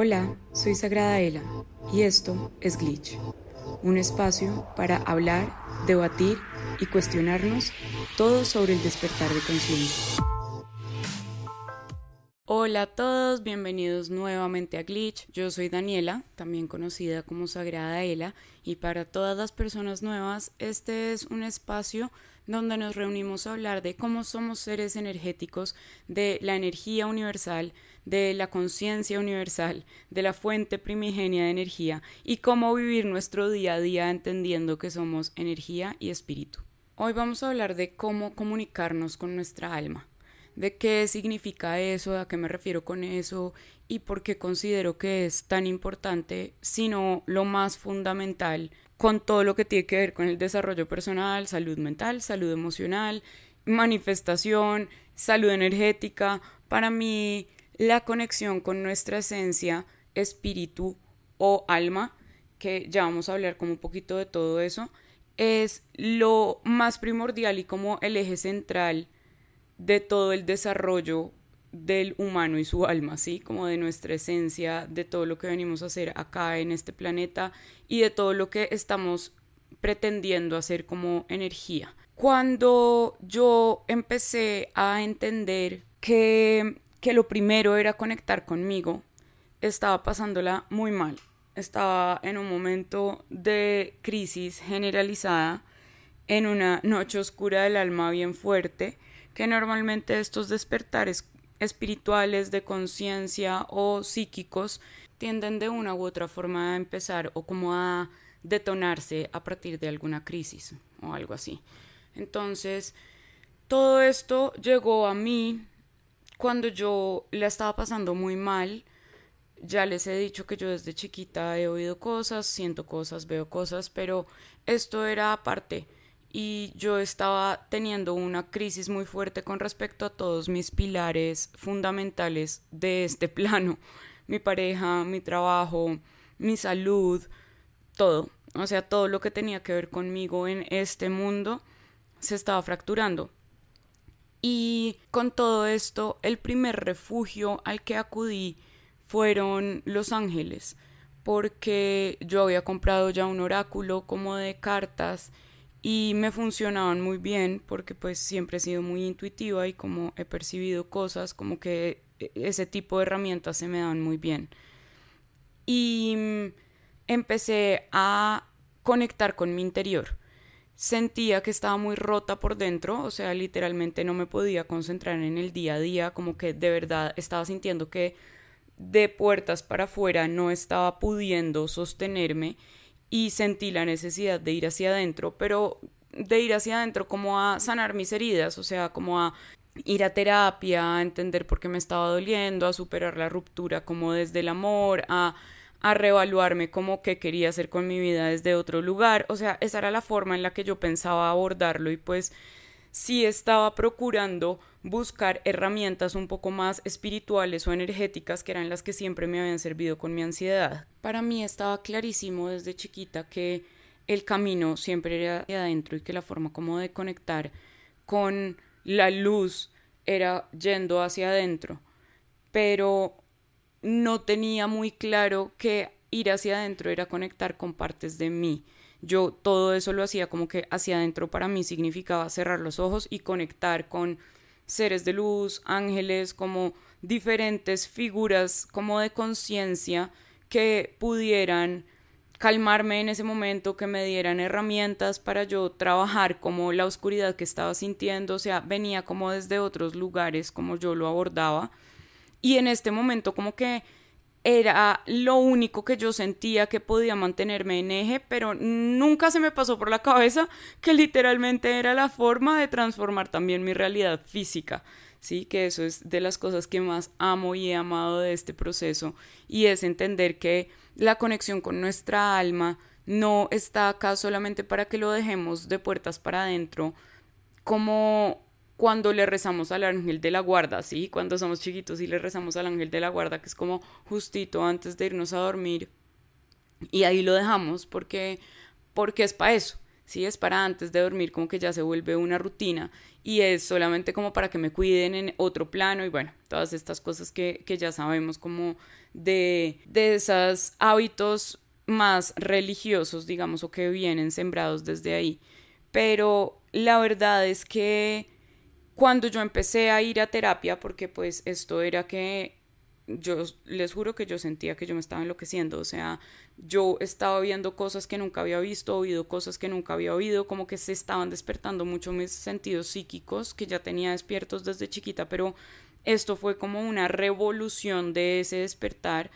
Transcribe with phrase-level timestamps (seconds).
[0.00, 1.42] Hola, soy Sagrada Ela
[1.92, 3.18] y esto es Glitch,
[3.82, 5.52] un espacio para hablar,
[5.88, 6.38] debatir
[6.78, 7.72] y cuestionarnos
[8.16, 10.22] todo sobre el despertar de conciencia.
[12.44, 15.26] Hola a todos, bienvenidos nuevamente a Glitch.
[15.32, 21.12] Yo soy Daniela, también conocida como Sagrada Ela, y para todas las personas nuevas, este
[21.12, 22.12] es un espacio
[22.48, 25.76] donde nos reunimos a hablar de cómo somos seres energéticos,
[26.08, 27.74] de la energía universal,
[28.06, 33.74] de la conciencia universal, de la fuente primigenia de energía y cómo vivir nuestro día
[33.74, 36.60] a día entendiendo que somos energía y espíritu.
[36.96, 40.08] Hoy vamos a hablar de cómo comunicarnos con nuestra alma,
[40.56, 43.52] de qué significa eso, a qué me refiero con eso
[43.88, 49.54] y por qué considero que es tan importante, sino lo más fundamental con todo lo
[49.54, 53.22] que tiene que ver con el desarrollo personal, salud mental, salud emocional,
[53.64, 56.42] manifestación, salud energética.
[56.68, 57.48] Para mí,
[57.78, 60.98] la conexión con nuestra esencia, espíritu
[61.38, 62.16] o alma,
[62.58, 64.90] que ya vamos a hablar como un poquito de todo eso,
[65.36, 69.06] es lo más primordial y como el eje central
[69.78, 71.32] de todo el desarrollo
[71.72, 73.40] del humano y su alma, ¿sí?
[73.40, 77.52] Como de nuestra esencia, de todo lo que venimos a hacer acá en este planeta
[77.88, 79.32] y de todo lo que estamos
[79.80, 81.94] pretendiendo hacer como energía.
[82.14, 89.02] Cuando yo empecé a entender que, que lo primero era conectar conmigo,
[89.60, 91.16] estaba pasándola muy mal.
[91.54, 95.64] Estaba en un momento de crisis generalizada,
[96.26, 98.98] en una noche oscura del alma bien fuerte,
[99.34, 101.28] que normalmente estos despertares
[101.60, 104.80] espirituales, de conciencia o psíquicos
[105.18, 108.10] tienden de una u otra forma a empezar o como a
[108.42, 111.60] detonarse a partir de alguna crisis o algo así.
[112.14, 112.94] Entonces,
[113.66, 115.66] todo esto llegó a mí
[116.36, 118.84] cuando yo la estaba pasando muy mal.
[119.60, 123.90] Ya les he dicho que yo desde chiquita he oído cosas, siento cosas, veo cosas,
[123.90, 124.26] pero
[124.66, 125.88] esto era aparte
[126.30, 132.62] y yo estaba teniendo una crisis muy fuerte con respecto a todos mis pilares fundamentales
[132.70, 133.78] de este plano,
[134.26, 135.98] mi pareja, mi trabajo,
[136.38, 137.22] mi salud,
[137.96, 141.62] todo, o sea, todo lo que tenía que ver conmigo en este mundo
[142.20, 143.30] se estaba fracturando.
[144.40, 148.56] Y con todo esto, el primer refugio al que acudí
[149.06, 150.76] fueron los ángeles,
[151.24, 155.32] porque yo había comprado ya un oráculo como de cartas
[155.82, 160.24] y me funcionaban muy bien porque pues siempre he sido muy intuitiva y como he
[160.24, 164.48] percibido cosas como que e, ese tipo de herramientas se me dan muy bien.
[165.66, 166.46] Y mm,
[167.06, 168.48] empecé a
[168.82, 170.16] conectar con mi interior.
[170.74, 175.36] Sentía que estaba muy rota por dentro, o sea, literalmente no me podía concentrar en
[175.36, 178.16] el día a día, como que de verdad estaba sintiendo que
[178.76, 182.56] de puertas para afuera no estaba pudiendo sostenerme
[183.10, 185.80] y sentí la necesidad de ir hacia adentro, pero
[186.12, 189.34] de ir hacia adentro como a sanar mis heridas, o sea, como a
[189.84, 194.12] ir a terapia, a entender por qué me estaba doliendo, a superar la ruptura como
[194.12, 195.36] desde el amor, a,
[195.80, 199.78] a reevaluarme como qué quería hacer con mi vida desde otro lugar, o sea, esa
[199.78, 202.32] era la forma en la que yo pensaba abordarlo y pues
[202.90, 208.92] sí estaba procurando buscar herramientas un poco más espirituales o energéticas que eran las que
[208.92, 210.86] siempre me habían servido con mi ansiedad.
[211.00, 213.64] Para mí estaba clarísimo desde chiquita que
[214.06, 217.50] el camino siempre era de adentro y que la forma como de conectar
[218.06, 219.70] con la luz
[220.06, 221.80] era yendo hacia adentro,
[222.50, 223.22] pero
[223.82, 228.64] no tenía muy claro que ir hacia adentro era conectar con partes de mí.
[229.02, 233.06] Yo todo eso lo hacía como que hacia adentro para mí significaba cerrar los ojos
[233.10, 234.18] y conectar con
[234.68, 240.10] seres de luz, ángeles, como diferentes figuras como de conciencia
[240.48, 241.84] que pudieran
[242.38, 247.44] calmarme en ese momento, que me dieran herramientas para yo trabajar como la oscuridad que
[247.44, 251.72] estaba sintiendo, o sea, venía como desde otros lugares como yo lo abordaba.
[252.40, 253.82] Y en este momento como que
[254.48, 259.50] era lo único que yo sentía que podía mantenerme en eje, pero nunca se me
[259.50, 260.48] pasó por la cabeza
[260.80, 264.84] que literalmente era la forma de transformar también mi realidad física.
[265.20, 268.54] Sí, que eso es de las cosas que más amo y he amado de este
[268.54, 269.14] proceso
[269.48, 274.96] y es entender que la conexión con nuestra alma no está acá solamente para que
[274.96, 276.94] lo dejemos de puertas para adentro
[277.64, 278.47] como
[278.78, 281.08] cuando le rezamos al ángel de la guarda, ¿sí?
[281.08, 284.62] Cuando somos chiquitos y le rezamos al ángel de la guarda, que es como justito
[284.62, 285.88] antes de irnos a dormir.
[286.92, 288.38] Y ahí lo dejamos porque,
[288.94, 290.24] porque es para eso, ¿sí?
[290.24, 292.92] Es para antes de dormir, como que ya se vuelve una rutina
[293.24, 297.00] y es solamente como para que me cuiden en otro plano y bueno, todas estas
[297.00, 298.76] cosas que, ya sabemos como
[299.12, 305.40] de, de esos hábitos más religiosos, digamos, o que vienen sembrados desde ahí.
[305.90, 308.37] Pero la verdad es que
[308.98, 312.56] cuando yo empecé a ir a terapia, porque pues esto era que
[313.06, 316.18] yo les juro que yo sentía que yo me estaba enloqueciendo, o sea,
[316.56, 320.66] yo estaba viendo cosas que nunca había visto, oído cosas que nunca había oído, como
[320.66, 325.54] que se estaban despertando mucho mis sentidos psíquicos que ya tenía despiertos desde chiquita, pero
[326.04, 329.30] esto fue como una revolución de ese despertar.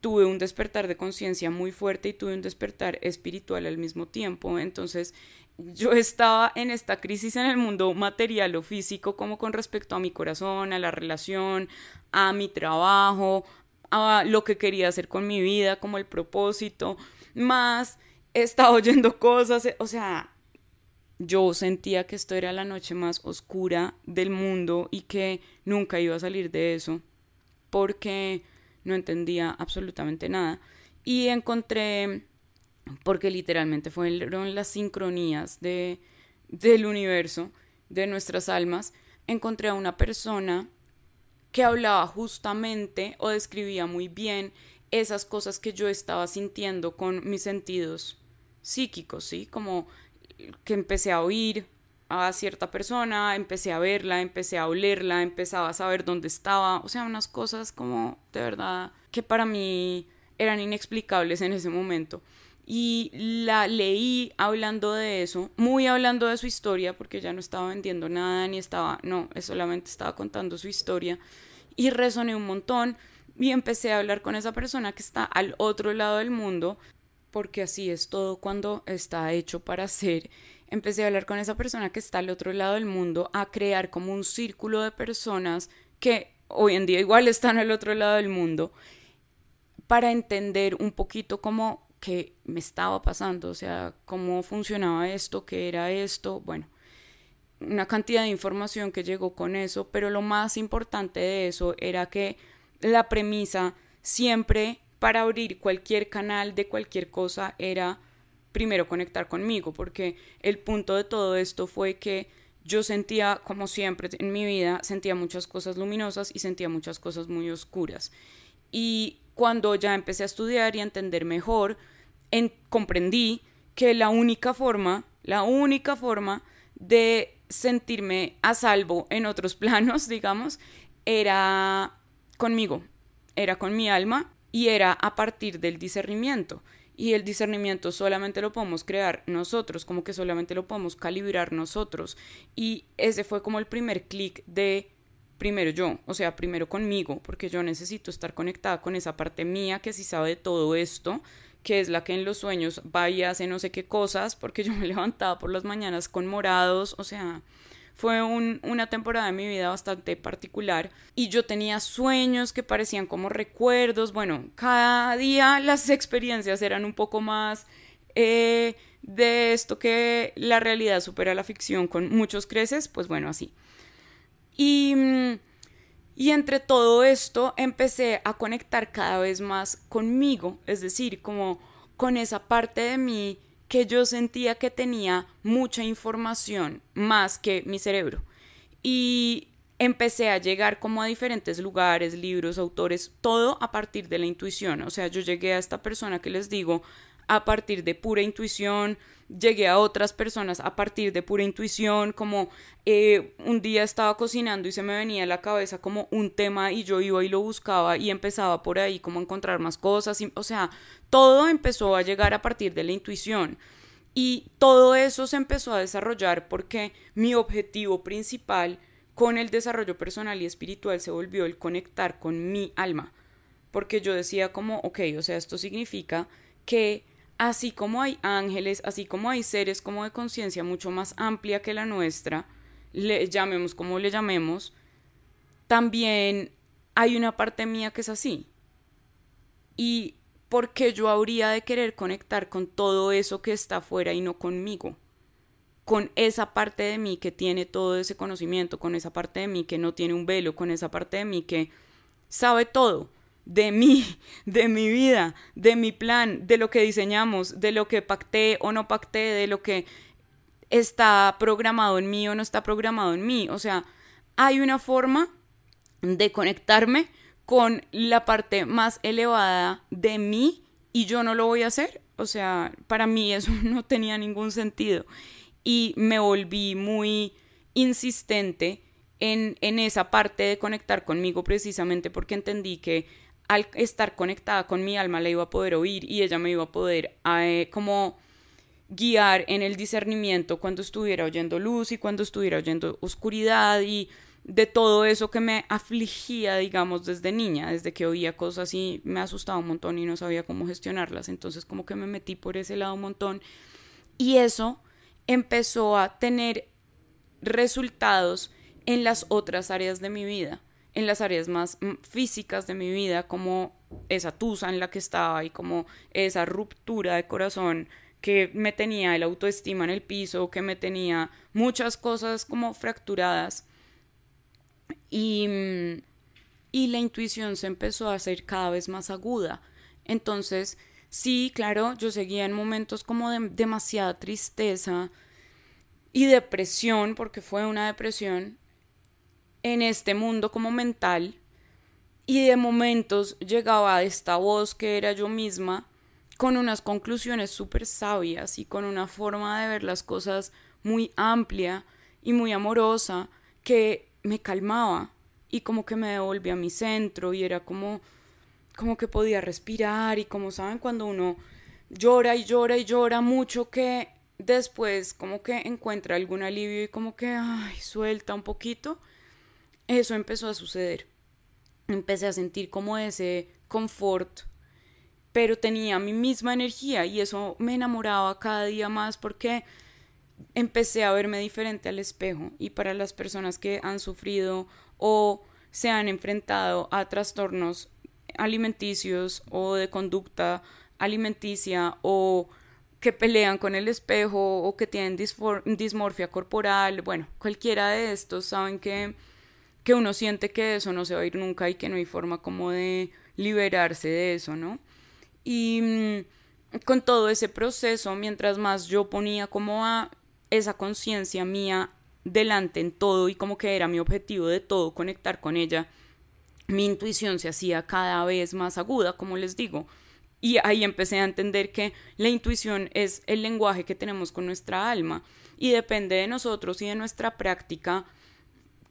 [0.00, 4.60] Tuve un despertar de conciencia muy fuerte y tuve un despertar espiritual al mismo tiempo,
[4.60, 5.12] entonces
[5.58, 10.00] yo estaba en esta crisis en el mundo material o físico como con respecto a
[10.00, 11.68] mi corazón, a la relación,
[12.12, 13.44] a mi trabajo,
[13.90, 16.96] a lo que quería hacer con mi vida, como el propósito,
[17.34, 17.98] más
[18.34, 20.30] estaba oyendo cosas, o sea,
[21.18, 26.14] yo sentía que esto era la noche más oscura del mundo y que nunca iba
[26.14, 27.00] a salir de eso
[27.70, 28.42] porque
[28.84, 30.60] no entendía absolutamente nada.
[31.04, 32.26] Y encontré
[33.02, 36.00] porque literalmente fueron las sincronías de,
[36.48, 37.50] del universo,
[37.88, 38.92] de nuestras almas,
[39.26, 40.68] encontré a una persona
[41.52, 44.52] que hablaba justamente o describía muy bien
[44.90, 48.18] esas cosas que yo estaba sintiendo con mis sentidos
[48.62, 49.46] psíquicos, ¿sí?
[49.46, 49.86] Como
[50.64, 51.66] que empecé a oír
[52.08, 56.88] a cierta persona, empecé a verla, empecé a olerla, empezaba a saber dónde estaba, o
[56.88, 60.06] sea, unas cosas como de verdad que para mí
[60.38, 62.22] eran inexplicables en ese momento
[62.68, 67.68] y la leí hablando de eso, muy hablando de su historia, porque ya no estaba
[67.68, 71.20] vendiendo nada ni estaba, no, solamente estaba contando su historia
[71.76, 72.96] y resoné un montón
[73.38, 76.76] y empecé a hablar con esa persona que está al otro lado del mundo,
[77.30, 80.28] porque así es todo cuando está hecho para ser.
[80.68, 83.90] Empecé a hablar con esa persona que está al otro lado del mundo, a crear
[83.90, 85.70] como un círculo de personas
[86.00, 88.72] que hoy en día igual están al otro lado del mundo,
[89.86, 91.85] para entender un poquito cómo
[92.44, 96.68] me estaba pasando, o sea, cómo funcionaba esto, qué era esto, bueno,
[97.60, 102.06] una cantidad de información que llegó con eso, pero lo más importante de eso era
[102.06, 102.36] que
[102.80, 108.00] la premisa siempre para abrir cualquier canal de cualquier cosa era
[108.52, 112.28] primero conectar conmigo, porque el punto de todo esto fue que
[112.64, 117.28] yo sentía, como siempre en mi vida, sentía muchas cosas luminosas y sentía muchas cosas
[117.28, 118.12] muy oscuras.
[118.72, 121.76] Y cuando ya empecé a estudiar y a entender mejor,
[122.30, 123.42] en, comprendí
[123.74, 126.42] que la única forma, la única forma
[126.74, 130.58] de sentirme a salvo en otros planos, digamos,
[131.04, 131.98] era
[132.38, 132.82] conmigo,
[133.36, 136.62] era con mi alma y era a partir del discernimiento.
[136.98, 142.16] Y el discernimiento solamente lo podemos crear nosotros, como que solamente lo podemos calibrar nosotros.
[142.54, 144.90] Y ese fue como el primer clic de
[145.36, 149.80] primero yo, o sea, primero conmigo, porque yo necesito estar conectada con esa parte mía
[149.80, 151.22] que sí sabe de todo esto,
[151.66, 154.62] que es la que en los sueños va y hace no sé qué cosas, porque
[154.62, 157.42] yo me levantaba por las mañanas con morados, o sea,
[157.96, 163.30] fue una temporada de mi vida bastante particular y yo tenía sueños que parecían como
[163.30, 167.66] recuerdos, bueno, cada día las experiencias eran un poco más
[168.14, 173.52] eh, de esto que la realidad supera la ficción con muchos creces, pues bueno, así.
[174.56, 174.94] Y,
[176.16, 181.60] y entre todo esto empecé a conectar cada vez más conmigo, es decir, como
[181.98, 187.78] con esa parte de mí que yo sentía que tenía mucha información más que mi
[187.78, 188.22] cerebro.
[188.82, 194.26] Y empecé a llegar como a diferentes lugares, libros, autores, todo a partir de la
[194.26, 194.82] intuición.
[194.82, 196.82] O sea, yo llegué a esta persona que les digo
[197.28, 198.96] a partir de pura intuición,
[199.28, 202.48] llegué a otras personas a partir de pura intuición, como
[202.84, 206.72] eh, un día estaba cocinando y se me venía a la cabeza como un tema
[206.72, 210.22] y yo iba y lo buscaba y empezaba por ahí como a encontrar más cosas,
[210.34, 210.70] o sea,
[211.10, 213.58] todo empezó a llegar a partir de la intuición.
[214.18, 218.78] Y todo eso se empezó a desarrollar porque mi objetivo principal
[219.14, 223.12] con el desarrollo personal y espiritual se volvió el conectar con mi alma.
[223.70, 226.28] Porque yo decía como, ok, o sea, esto significa
[226.64, 227.04] que
[227.38, 231.74] así como hay ángeles, así como hay seres como de conciencia mucho más amplia que
[231.74, 232.46] la nuestra,
[232.92, 234.72] le llamemos como le llamemos,
[235.66, 236.52] también
[236.94, 238.46] hay una parte mía que es así.
[239.76, 240.14] Y
[240.48, 244.38] ¿por qué yo habría de querer conectar con todo eso que está afuera y no
[244.38, 244.96] conmigo?
[245.84, 249.64] Con esa parte de mí que tiene todo ese conocimiento, con esa parte de mí
[249.64, 251.70] que no tiene un velo, con esa parte de mí que
[252.28, 253.10] sabe todo,
[253.46, 254.04] de mí,
[254.44, 258.72] de mi vida, de mi plan, de lo que diseñamos, de lo que pacté o
[258.72, 259.86] no pacté, de lo que
[260.68, 263.48] está programado en mí o no está programado en mí.
[263.48, 263.84] O sea,
[264.36, 265.28] hay una forma
[266.02, 267.08] de conectarme
[267.46, 272.02] con la parte más elevada de mí y yo no lo voy a hacer.
[272.16, 275.06] O sea, para mí eso no tenía ningún sentido.
[275.62, 277.32] Y me volví muy
[277.74, 278.82] insistente
[279.20, 283.06] en, en esa parte de conectar conmigo precisamente porque entendí que
[283.48, 286.64] al estar conectada con mi alma la iba a poder oír y ella me iba
[286.64, 288.18] a poder eh, como
[288.88, 294.08] guiar en el discernimiento cuando estuviera oyendo luz y cuando estuviera oyendo oscuridad y
[294.44, 299.18] de todo eso que me afligía, digamos, desde niña, desde que oía cosas y me
[299.18, 301.28] asustaba un montón y no sabía cómo gestionarlas.
[301.28, 303.42] Entonces como que me metí por ese lado un montón
[304.18, 304.80] y eso
[305.26, 306.68] empezó a tener
[307.42, 308.52] resultados
[308.86, 310.60] en las otras áreas de mi vida,
[310.96, 313.76] en las áreas más mm, físicas de mi vida, como
[314.08, 317.88] esa tusa en la que estaba y como esa ruptura de corazón
[318.22, 323.66] que me tenía el autoestima en el piso, que me tenía muchas cosas como fracturadas.
[325.10, 325.46] Y,
[326.72, 329.60] y la intuición se empezó a hacer cada vez más aguda.
[330.06, 330.78] Entonces,
[331.10, 335.10] sí, claro, yo seguía en momentos como de demasiada tristeza
[336.14, 338.56] y depresión, porque fue una depresión
[339.72, 341.34] en este mundo como mental.
[342.24, 345.86] Y de momentos llegaba esta voz que era yo misma
[346.36, 351.84] con unas conclusiones súper sabias y con una forma de ver las cosas muy amplia
[352.22, 353.28] y muy amorosa
[353.64, 355.10] que me calmaba
[355.50, 358.00] y como que me devolvía a mi centro y era como
[358.76, 361.36] como que podía respirar y como saben cuando uno
[361.88, 364.08] llora y llora y llora mucho que
[364.38, 368.98] después como que encuentra algún alivio y como que ay, suelta un poquito
[369.88, 371.06] eso empezó a suceder.
[371.88, 374.40] Empecé a sentir como ese confort
[375.36, 379.64] pero tenía mi misma energía y eso me enamoraba cada día más porque
[380.54, 382.52] empecé a verme diferente al espejo.
[382.58, 384.66] Y para las personas que han sufrido
[384.96, 387.90] o se han enfrentado a trastornos
[388.38, 390.62] alimenticios o de conducta
[390.96, 392.48] alimenticia o
[392.98, 395.18] que pelean con el espejo o que tienen
[395.66, 399.14] dismorfia corporal, bueno, cualquiera de estos saben que,
[399.86, 402.04] que uno siente que eso no se va a ir nunca y que no hay
[402.04, 404.80] forma como de liberarse de eso, ¿no?
[405.44, 405.80] Y
[406.72, 410.10] mm, con todo ese proceso, mientras más yo ponía como a
[410.50, 411.90] esa conciencia mía
[412.24, 415.88] delante en todo y como que era mi objetivo de todo conectar con ella,
[416.66, 419.86] mi intuición se hacía cada vez más aguda, como les digo.
[420.40, 424.90] Y ahí empecé a entender que la intuición es el lenguaje que tenemos con nuestra
[424.90, 425.22] alma
[425.56, 428.04] y depende de nosotros y de nuestra práctica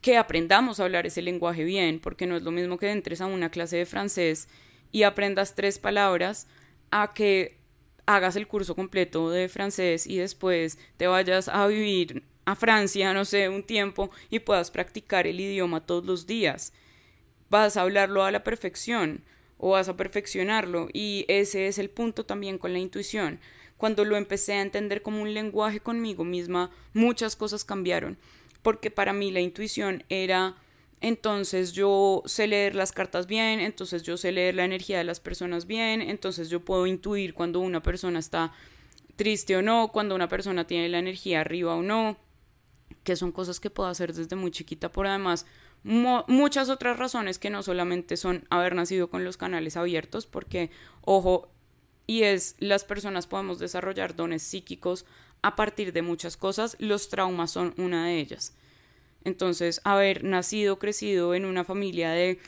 [0.06, 3.26] que aprendamos a hablar ese lenguaje bien, porque no es lo mismo que entres a
[3.26, 4.48] una clase de francés
[4.92, 6.46] y aprendas tres palabras
[6.92, 7.58] a que
[8.06, 13.24] hagas el curso completo de francés y después te vayas a vivir a Francia, no
[13.24, 16.72] sé, un tiempo y puedas practicar el idioma todos los días.
[17.50, 19.24] Vas a hablarlo a la perfección
[19.58, 23.40] o vas a perfeccionarlo y ese es el punto también con la intuición.
[23.76, 28.18] Cuando lo empecé a entender como un lenguaje conmigo misma, muchas cosas cambiaron,
[28.66, 30.56] porque para mí la intuición era
[31.00, 35.20] entonces yo sé leer las cartas bien, entonces yo sé leer la energía de las
[35.20, 38.52] personas bien, entonces yo puedo intuir cuando una persona está
[39.14, 42.16] triste o no, cuando una persona tiene la energía arriba o no,
[43.04, 45.46] que son cosas que puedo hacer desde muy chiquita por además
[45.84, 51.52] muchas otras razones que no solamente son haber nacido con los canales abiertos, porque, ojo,
[52.08, 55.06] y es las personas podemos desarrollar dones psíquicos
[55.42, 58.54] a partir de muchas cosas, los traumas son una de ellas.
[59.24, 62.38] Entonces, haber nacido, crecido en una familia de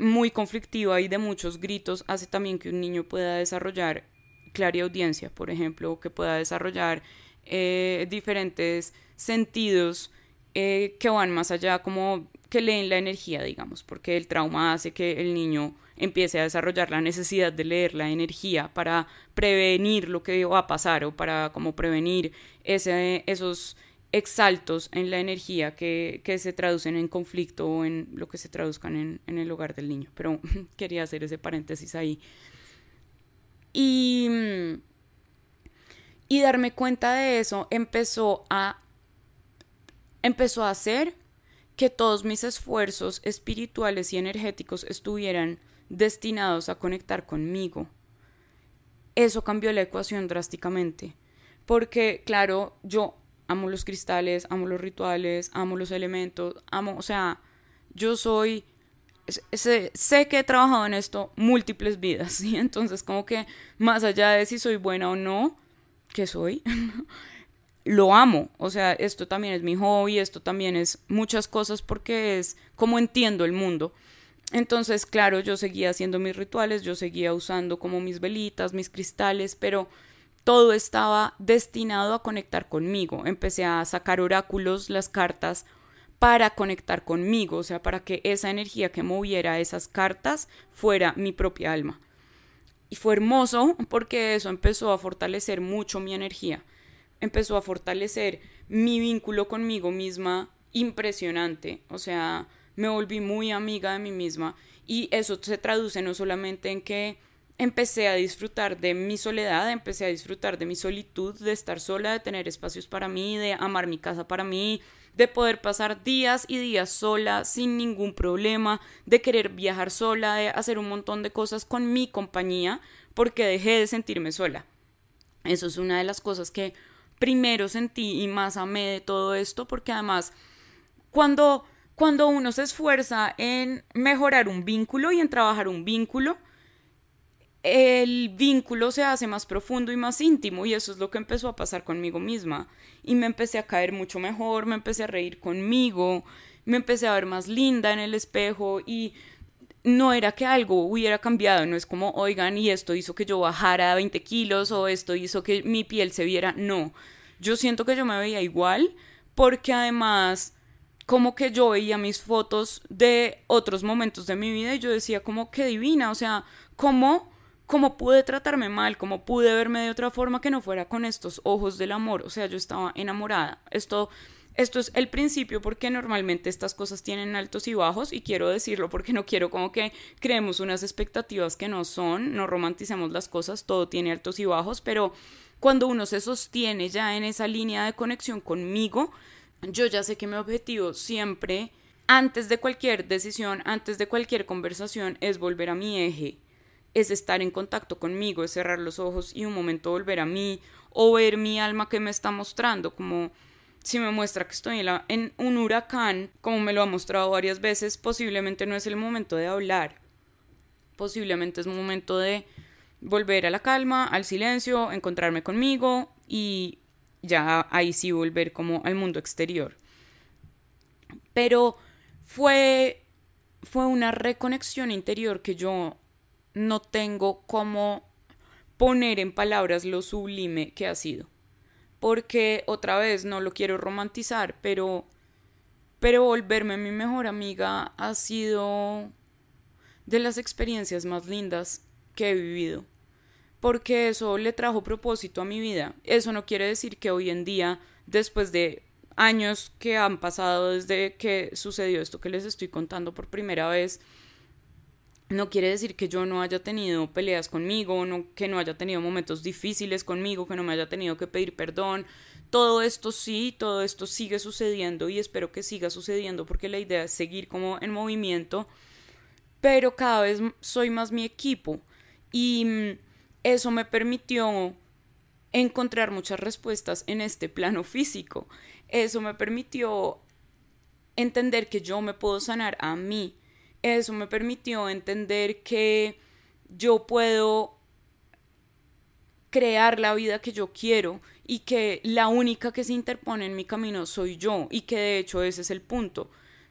[0.00, 4.04] muy conflictiva y de muchos gritos hace también que un niño pueda desarrollar
[4.82, 7.02] audiencia, por ejemplo, que pueda desarrollar
[7.44, 10.10] eh, diferentes sentidos
[10.54, 14.92] eh, que van más allá, como que leen la energía, digamos, porque el trauma hace
[14.92, 20.22] que el niño empiece a desarrollar la necesidad de leer la energía para prevenir lo
[20.22, 22.32] que va a pasar o para como prevenir
[22.62, 23.78] ese, esos
[24.12, 28.96] exaltos en la energía que, se traducen en conflicto o en lo que se traduzcan
[28.96, 30.10] en, en el hogar del niño.
[30.14, 30.38] Pero
[30.76, 32.20] quería hacer ese paréntesis ahí.
[33.72, 34.28] Y,
[36.28, 38.78] y darme cuenta de eso empezó a,
[40.22, 41.21] empezó a hacer
[41.82, 45.58] que todos mis esfuerzos espirituales y energéticos estuvieran
[45.88, 47.88] destinados a conectar conmigo.
[49.16, 51.16] Eso cambió la ecuación drásticamente.
[51.66, 53.16] Porque, claro, yo
[53.48, 57.40] amo los cristales, amo los rituales, amo los elementos, amo, o sea,
[57.94, 58.64] yo soy
[59.26, 59.90] sé,
[60.28, 62.54] que he trabajado en esto múltiples vidas, ¿sí?
[62.58, 63.44] Entonces como que
[63.78, 65.56] más allá de si soy buena o no,
[66.14, 66.62] que soy,
[67.84, 68.48] lo amo.
[68.58, 72.98] O sea, esto también es mi hobby, esto también es muchas cosas porque es como
[72.98, 73.92] entiendo el mundo.
[74.52, 79.56] Entonces, claro, yo seguía haciendo mis rituales, yo seguía usando como mis velitas, mis cristales,
[79.56, 79.88] pero
[80.44, 83.22] todo estaba destinado a conectar conmigo.
[83.24, 85.64] Empecé a sacar oráculos, las cartas,
[86.18, 91.32] para conectar conmigo, o sea, para que esa energía que moviera esas cartas fuera mi
[91.32, 92.00] propia alma.
[92.90, 96.62] Y fue hermoso porque eso empezó a fortalecer mucho mi energía,
[97.22, 104.00] empezó a fortalecer mi vínculo conmigo misma impresionante, o sea, me volví muy amiga de
[104.00, 107.18] mí misma y eso se traduce no solamente en que
[107.58, 112.12] empecé a disfrutar de mi soledad, empecé a disfrutar de mi solitud, de estar sola,
[112.12, 114.80] de tener espacios para mí, de amar mi casa para mí,
[115.14, 120.48] de poder pasar días y días sola sin ningún problema, de querer viajar sola, de
[120.48, 122.80] hacer un montón de cosas con mi compañía,
[123.14, 124.64] porque dejé de sentirme sola.
[125.44, 126.72] Eso es una de las cosas que
[127.22, 130.32] primero sentí y más amé de todo esto, porque además
[131.12, 131.64] cuando,
[131.94, 136.36] cuando uno se esfuerza en mejorar un vínculo y en trabajar un vínculo,
[137.62, 141.46] el vínculo se hace más profundo y más íntimo y eso es lo que empezó
[141.46, 142.66] a pasar conmigo misma.
[143.04, 146.24] Y me empecé a caer mucho mejor, me empecé a reír conmigo,
[146.64, 149.14] me empecé a ver más linda en el espejo y
[149.84, 153.40] no era que algo hubiera cambiado, no es como, oigan, y esto hizo que yo
[153.40, 156.92] bajara 20 kilos o esto hizo que mi piel se viera, no,
[157.40, 158.94] yo siento que yo me veía igual
[159.34, 160.54] porque además
[161.06, 165.20] como que yo veía mis fotos de otros momentos de mi vida y yo decía
[165.20, 166.44] como que divina, o sea,
[166.76, 167.32] cómo
[167.72, 171.40] cómo pude tratarme mal, cómo pude verme de otra forma que no fuera con estos
[171.42, 172.22] ojos del amor.
[172.22, 173.62] O sea, yo estaba enamorada.
[173.70, 174.10] Esto,
[174.54, 178.88] esto es el principio porque normalmente estas cosas tienen altos y bajos y quiero decirlo
[178.88, 183.64] porque no quiero como que creemos unas expectativas que no son, no romanticemos las cosas,
[183.64, 185.12] todo tiene altos y bajos, pero
[185.60, 189.12] cuando uno se sostiene ya en esa línea de conexión conmigo,
[189.62, 191.70] yo ya sé que mi objetivo siempre,
[192.06, 196.38] antes de cualquier decisión, antes de cualquier conversación, es volver a mi eje
[196.94, 200.60] es estar en contacto conmigo, es cerrar los ojos y un momento volver a mí
[200.90, 203.30] o ver mi alma que me está mostrando, como
[203.82, 207.98] si me muestra que estoy en, un huracán, como me lo ha mostrado varias veces,
[207.98, 209.96] posiblemente no es el momento de hablar,
[210.96, 212.46] posiblemente es momento de
[213.00, 216.78] volver a la calma, al silencio, encontrarme conmigo y
[217.22, 219.76] ya ahí sí volver como al mundo exterior.
[221.32, 221.76] Pero
[222.24, 223.04] fue,
[223.62, 225.96] fue una reconexión interior que yo
[226.54, 228.08] no tengo cómo
[228.76, 231.31] poner en palabras lo sublime que ha sido.
[232.02, 235.06] Porque otra vez no lo quiero romantizar, pero
[236.00, 239.08] pero volverme mi mejor amiga ha sido
[240.04, 241.84] de las experiencias más lindas
[242.16, 242.84] que he vivido.
[243.60, 245.94] Porque eso le trajo propósito a mi vida.
[246.02, 248.82] Eso no quiere decir que hoy en día, después de
[249.14, 254.00] años que han pasado desde que sucedió esto que les estoy contando por primera vez,
[255.32, 259.00] no quiere decir que yo no haya tenido peleas conmigo, no, que no haya tenido
[259.00, 262.06] momentos difíciles conmigo, que no me haya tenido que pedir perdón.
[262.50, 267.04] Todo esto sí, todo esto sigue sucediendo y espero que siga sucediendo porque la idea
[267.04, 268.68] es seguir como en movimiento,
[269.60, 271.80] pero cada vez soy más mi equipo
[272.30, 272.98] y mm,
[273.42, 274.74] eso me permitió
[275.52, 278.48] encontrar muchas respuestas en este plano físico.
[278.88, 280.18] Eso me permitió
[281.16, 283.36] entender que yo me puedo sanar a mí
[283.82, 286.18] eso me permitió entender que
[286.68, 287.78] yo puedo
[289.50, 293.64] crear la vida que yo quiero y que la única que se interpone en mi
[293.64, 296.30] camino soy yo y que de hecho ese es el punto,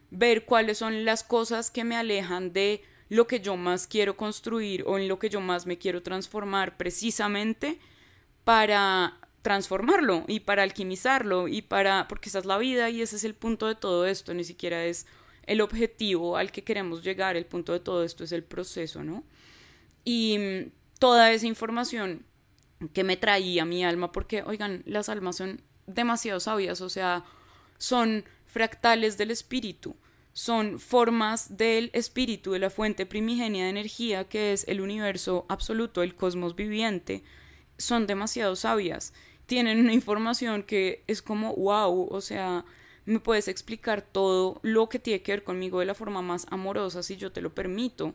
[0.10, 4.84] ver cuáles son las cosas que me alejan de lo que yo más quiero construir
[4.88, 7.80] o en lo que yo más me quiero transformar precisamente
[8.44, 13.24] para transformarlo y para alquimizarlo y para porque esa es la vida y ese es
[13.24, 15.06] el punto de todo esto, ni siquiera es
[15.52, 19.26] el objetivo al que queremos llegar, el punto de todo esto es el proceso, ¿no?
[20.06, 22.26] Y mm, toda esa información
[22.94, 27.26] que me traía mi alma, porque, oigan, las almas son demasiado sabias, o sea,
[27.78, 29.98] son fractales del espíritu,
[30.32, 36.02] son formas del espíritu, de la fuente primigenia de energía que es el universo absoluto,
[36.02, 37.24] el cosmos viviente,
[37.78, 39.14] son demasiado sabias,
[39.48, 42.64] tienen una información que es como wow, o sea,
[43.06, 47.04] me puedes explicar todo lo que tiene que ver conmigo de la forma más amorosa
[47.04, 48.14] si yo te lo permito,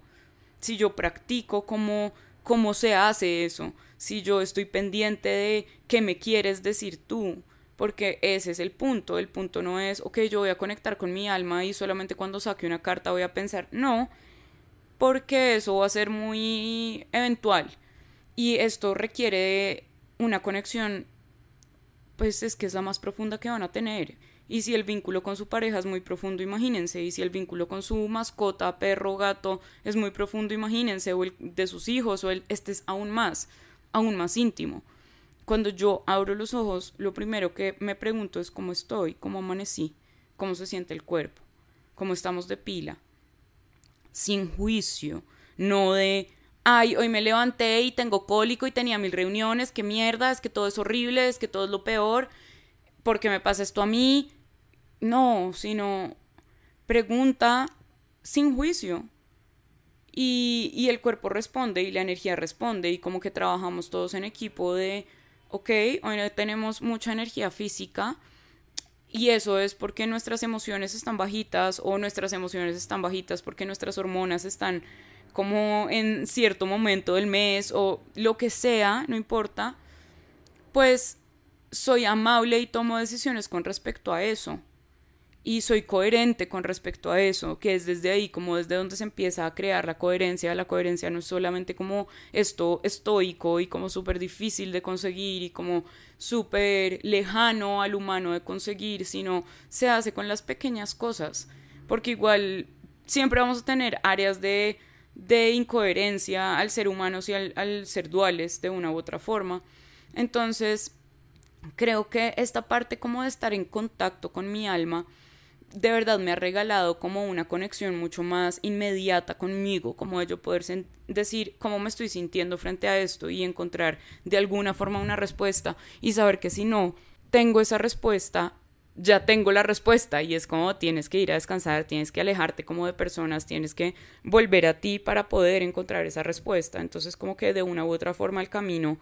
[0.60, 6.18] si yo practico cómo, cómo se hace eso, si yo estoy pendiente de qué me
[6.18, 7.42] quieres decir tú,
[7.76, 9.18] porque ese es el punto.
[9.18, 12.40] El punto no es, ok, yo voy a conectar con mi alma y solamente cuando
[12.40, 14.08] saque una carta voy a pensar, no,
[14.98, 17.70] porque eso va a ser muy eventual.
[18.34, 19.84] Y esto requiere
[20.18, 21.06] una conexión,
[22.16, 24.16] pues es que es la más profunda que van a tener.
[24.48, 27.02] Y si el vínculo con su pareja es muy profundo, imagínense.
[27.02, 31.12] Y si el vínculo con su mascota, perro, gato, es muy profundo, imagínense.
[31.12, 33.48] O el de sus hijos, o el, este es aún más,
[33.92, 34.82] aún más íntimo.
[35.44, 39.94] Cuando yo abro los ojos, lo primero que me pregunto es cómo estoy, cómo amanecí,
[40.36, 41.40] cómo se siente el cuerpo,
[41.94, 42.98] cómo estamos de pila.
[44.10, 45.22] Sin juicio,
[45.56, 46.30] no de,
[46.64, 50.50] ay, hoy me levanté y tengo cólico y tenía mil reuniones, qué mierda, es que
[50.50, 52.28] todo es horrible, es que todo es lo peor,
[53.04, 54.32] porque me pasa esto a mí,
[55.00, 56.16] no, sino
[56.86, 57.66] pregunta
[58.22, 59.04] sin juicio.
[60.18, 64.24] Y, y, el cuerpo responde y la energía responde y como que trabajamos todos en
[64.24, 65.06] equipo de,
[65.50, 65.70] ok,
[66.02, 68.16] hoy tenemos mucha energía física
[69.10, 73.98] y eso es porque nuestras emociones están bajitas o nuestras emociones están bajitas porque nuestras
[73.98, 74.82] hormonas están
[75.32, 79.76] como en cierto momento del mes o lo que sea, no importa,
[80.72, 81.18] pues
[81.70, 84.60] soy amable y tomo decisiones con respecto a eso.
[85.48, 89.04] Y soy coherente con respecto a eso, que es desde ahí, como desde donde se
[89.04, 90.52] empieza a crear la coherencia.
[90.56, 95.50] La coherencia no es solamente como esto estoico y como súper difícil de conseguir y
[95.50, 95.84] como
[96.18, 101.46] súper lejano al humano de conseguir, sino se hace con las pequeñas cosas.
[101.86, 102.66] Porque igual
[103.04, 104.80] siempre vamos a tener áreas de,
[105.14, 109.62] de incoherencia al ser humano y al ser duales de una u otra forma.
[110.12, 110.96] Entonces,
[111.76, 115.06] creo que esta parte como de estar en contacto con mi alma
[115.72, 120.40] de verdad me ha regalado como una conexión mucho más inmediata conmigo, como de yo
[120.40, 120.64] poder
[121.08, 125.76] decir cómo me estoy sintiendo frente a esto y encontrar de alguna forma una respuesta
[126.00, 126.94] y saber que si no
[127.30, 128.54] tengo esa respuesta,
[128.96, 132.64] ya tengo la respuesta y es como tienes que ir a descansar, tienes que alejarte
[132.64, 136.80] como de personas, tienes que volver a ti para poder encontrar esa respuesta.
[136.80, 138.98] Entonces como que de una u otra forma el camino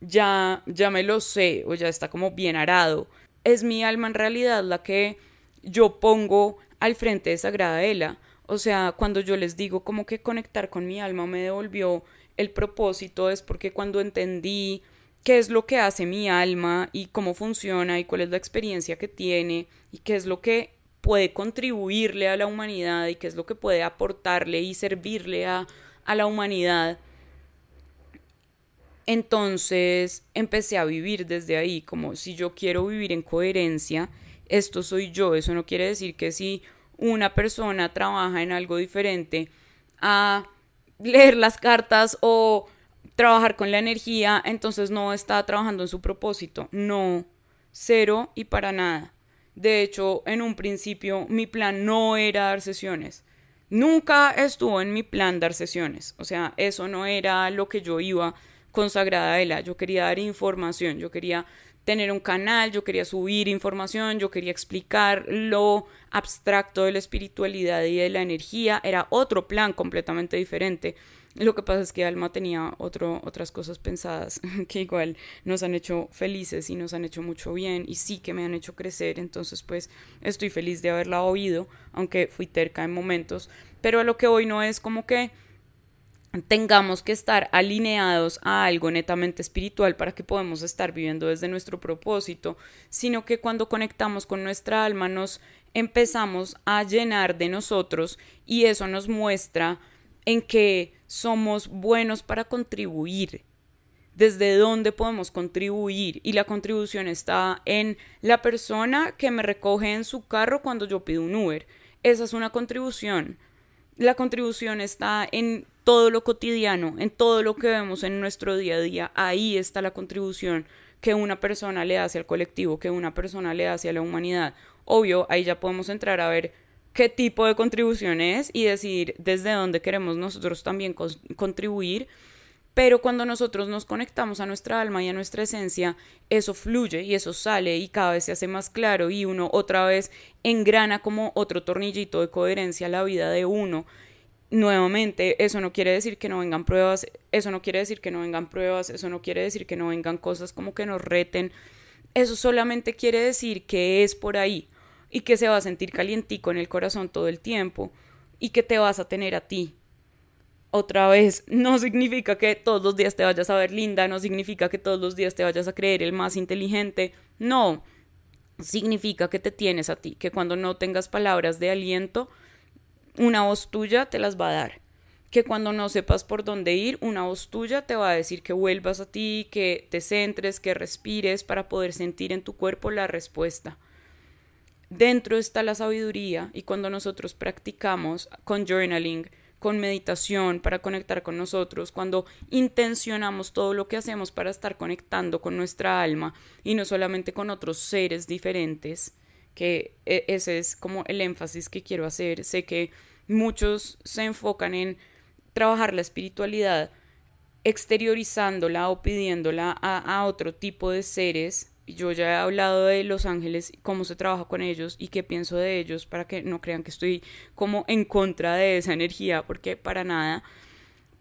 [0.00, 3.08] ya, ya me lo sé o ya está como bien arado.
[3.42, 5.18] Es mi alma en realidad la que
[5.66, 8.18] yo pongo al frente de Sagrada Ela.
[8.46, 12.04] O sea, cuando yo les digo como que conectar con mi alma me devolvió
[12.36, 14.82] el propósito, es porque cuando entendí
[15.24, 18.96] qué es lo que hace mi alma y cómo funciona y cuál es la experiencia
[18.96, 23.34] que tiene y qué es lo que puede contribuirle a la humanidad y qué es
[23.34, 25.66] lo que puede aportarle y servirle a,
[26.04, 26.98] a la humanidad,
[29.06, 34.08] entonces empecé a vivir desde ahí, como si yo quiero vivir en coherencia,
[34.48, 35.34] esto soy yo.
[35.34, 36.62] Eso no quiere decir que si
[36.96, 39.50] una persona trabaja en algo diferente
[40.00, 40.46] a
[40.98, 42.68] leer las cartas o
[43.14, 46.68] trabajar con la energía, entonces no está trabajando en su propósito.
[46.70, 47.24] No,
[47.72, 49.12] cero y para nada.
[49.54, 53.24] De hecho, en un principio mi plan no era dar sesiones.
[53.68, 56.14] Nunca estuvo en mi plan dar sesiones.
[56.18, 58.34] O sea, eso no era lo que yo iba
[58.70, 59.60] consagrada a ella.
[59.60, 61.46] Yo quería dar información, yo quería
[61.86, 67.84] tener un canal, yo quería subir información, yo quería explicar lo abstracto de la espiritualidad
[67.84, 68.80] y de la energía.
[68.82, 70.96] Era otro plan completamente diferente.
[71.36, 75.76] Lo que pasa es que Alma tenía otro, otras cosas pensadas que igual nos han
[75.76, 79.20] hecho felices y nos han hecho mucho bien y sí que me han hecho crecer.
[79.20, 79.88] Entonces pues
[80.22, 83.48] estoy feliz de haberla oído, aunque fui terca en momentos.
[83.80, 85.30] Pero a lo que hoy no es como que
[86.42, 91.80] tengamos que estar alineados a algo netamente espiritual para que podamos estar viviendo desde nuestro
[91.80, 92.56] propósito,
[92.88, 95.40] sino que cuando conectamos con nuestra alma nos
[95.74, 99.78] empezamos a llenar de nosotros y eso nos muestra
[100.24, 103.44] en que somos buenos para contribuir,
[104.14, 110.04] desde dónde podemos contribuir y la contribución está en la persona que me recoge en
[110.04, 111.66] su carro cuando yo pido un Uber.
[112.02, 113.38] Esa es una contribución.
[113.96, 118.74] La contribución está en todo lo cotidiano, en todo lo que vemos en nuestro día
[118.74, 120.66] a día, ahí está la contribución
[121.00, 124.54] que una persona le hace al colectivo, que una persona le hace a la humanidad.
[124.84, 126.52] Obvio, ahí ya podemos entrar a ver
[126.92, 130.92] qué tipo de contribución es y decidir desde dónde queremos nosotros también
[131.36, 132.08] contribuir.
[132.74, 135.96] Pero cuando nosotros nos conectamos a nuestra alma y a nuestra esencia,
[136.30, 139.86] eso fluye y eso sale y cada vez se hace más claro y uno otra
[139.86, 140.10] vez
[140.42, 143.86] engrana como otro tornillito de coherencia la vida de uno
[144.50, 148.20] nuevamente, eso no quiere decir que no vengan pruebas, eso no quiere decir que no
[148.20, 151.52] vengan pruebas, eso no quiere decir que no vengan cosas como que nos reten,
[152.14, 154.68] eso solamente quiere decir que es por ahí
[155.10, 157.92] y que se va a sentir calientico en el corazón todo el tiempo
[158.38, 159.74] y que te vas a tener a ti.
[160.70, 164.68] Otra vez, no significa que todos los días te vayas a ver linda, no significa
[164.68, 167.84] que todos los días te vayas a creer el más inteligente, no,
[168.58, 172.30] significa que te tienes a ti, que cuando no tengas palabras de aliento,
[173.18, 174.80] una voz tuya te las va a dar.
[175.30, 178.52] Que cuando no sepas por dónde ir, una voz tuya te va a decir que
[178.52, 183.06] vuelvas a ti, que te centres, que respires para poder sentir en tu cuerpo la
[183.06, 183.78] respuesta.
[184.88, 191.36] Dentro está la sabiduría y cuando nosotros practicamos con journaling, con meditación para conectar con
[191.36, 196.84] nosotros, cuando intencionamos todo lo que hacemos para estar conectando con nuestra alma y no
[196.84, 199.14] solamente con otros seres diferentes,
[199.56, 202.44] que e, ese es como el énfasis que quiero hacer.
[202.44, 202.92] Sé que
[203.26, 204.98] muchos se enfocan en
[205.52, 206.92] trabajar la espiritualidad
[207.64, 213.26] exteriorizándola o pidiéndola a, a otro tipo de seres yo ya he hablado de los
[213.26, 216.82] ángeles, cómo se trabaja con ellos y qué pienso de ellos para que no crean
[216.82, 217.22] que estoy
[217.54, 220.42] como en contra de esa energía, porque para nada.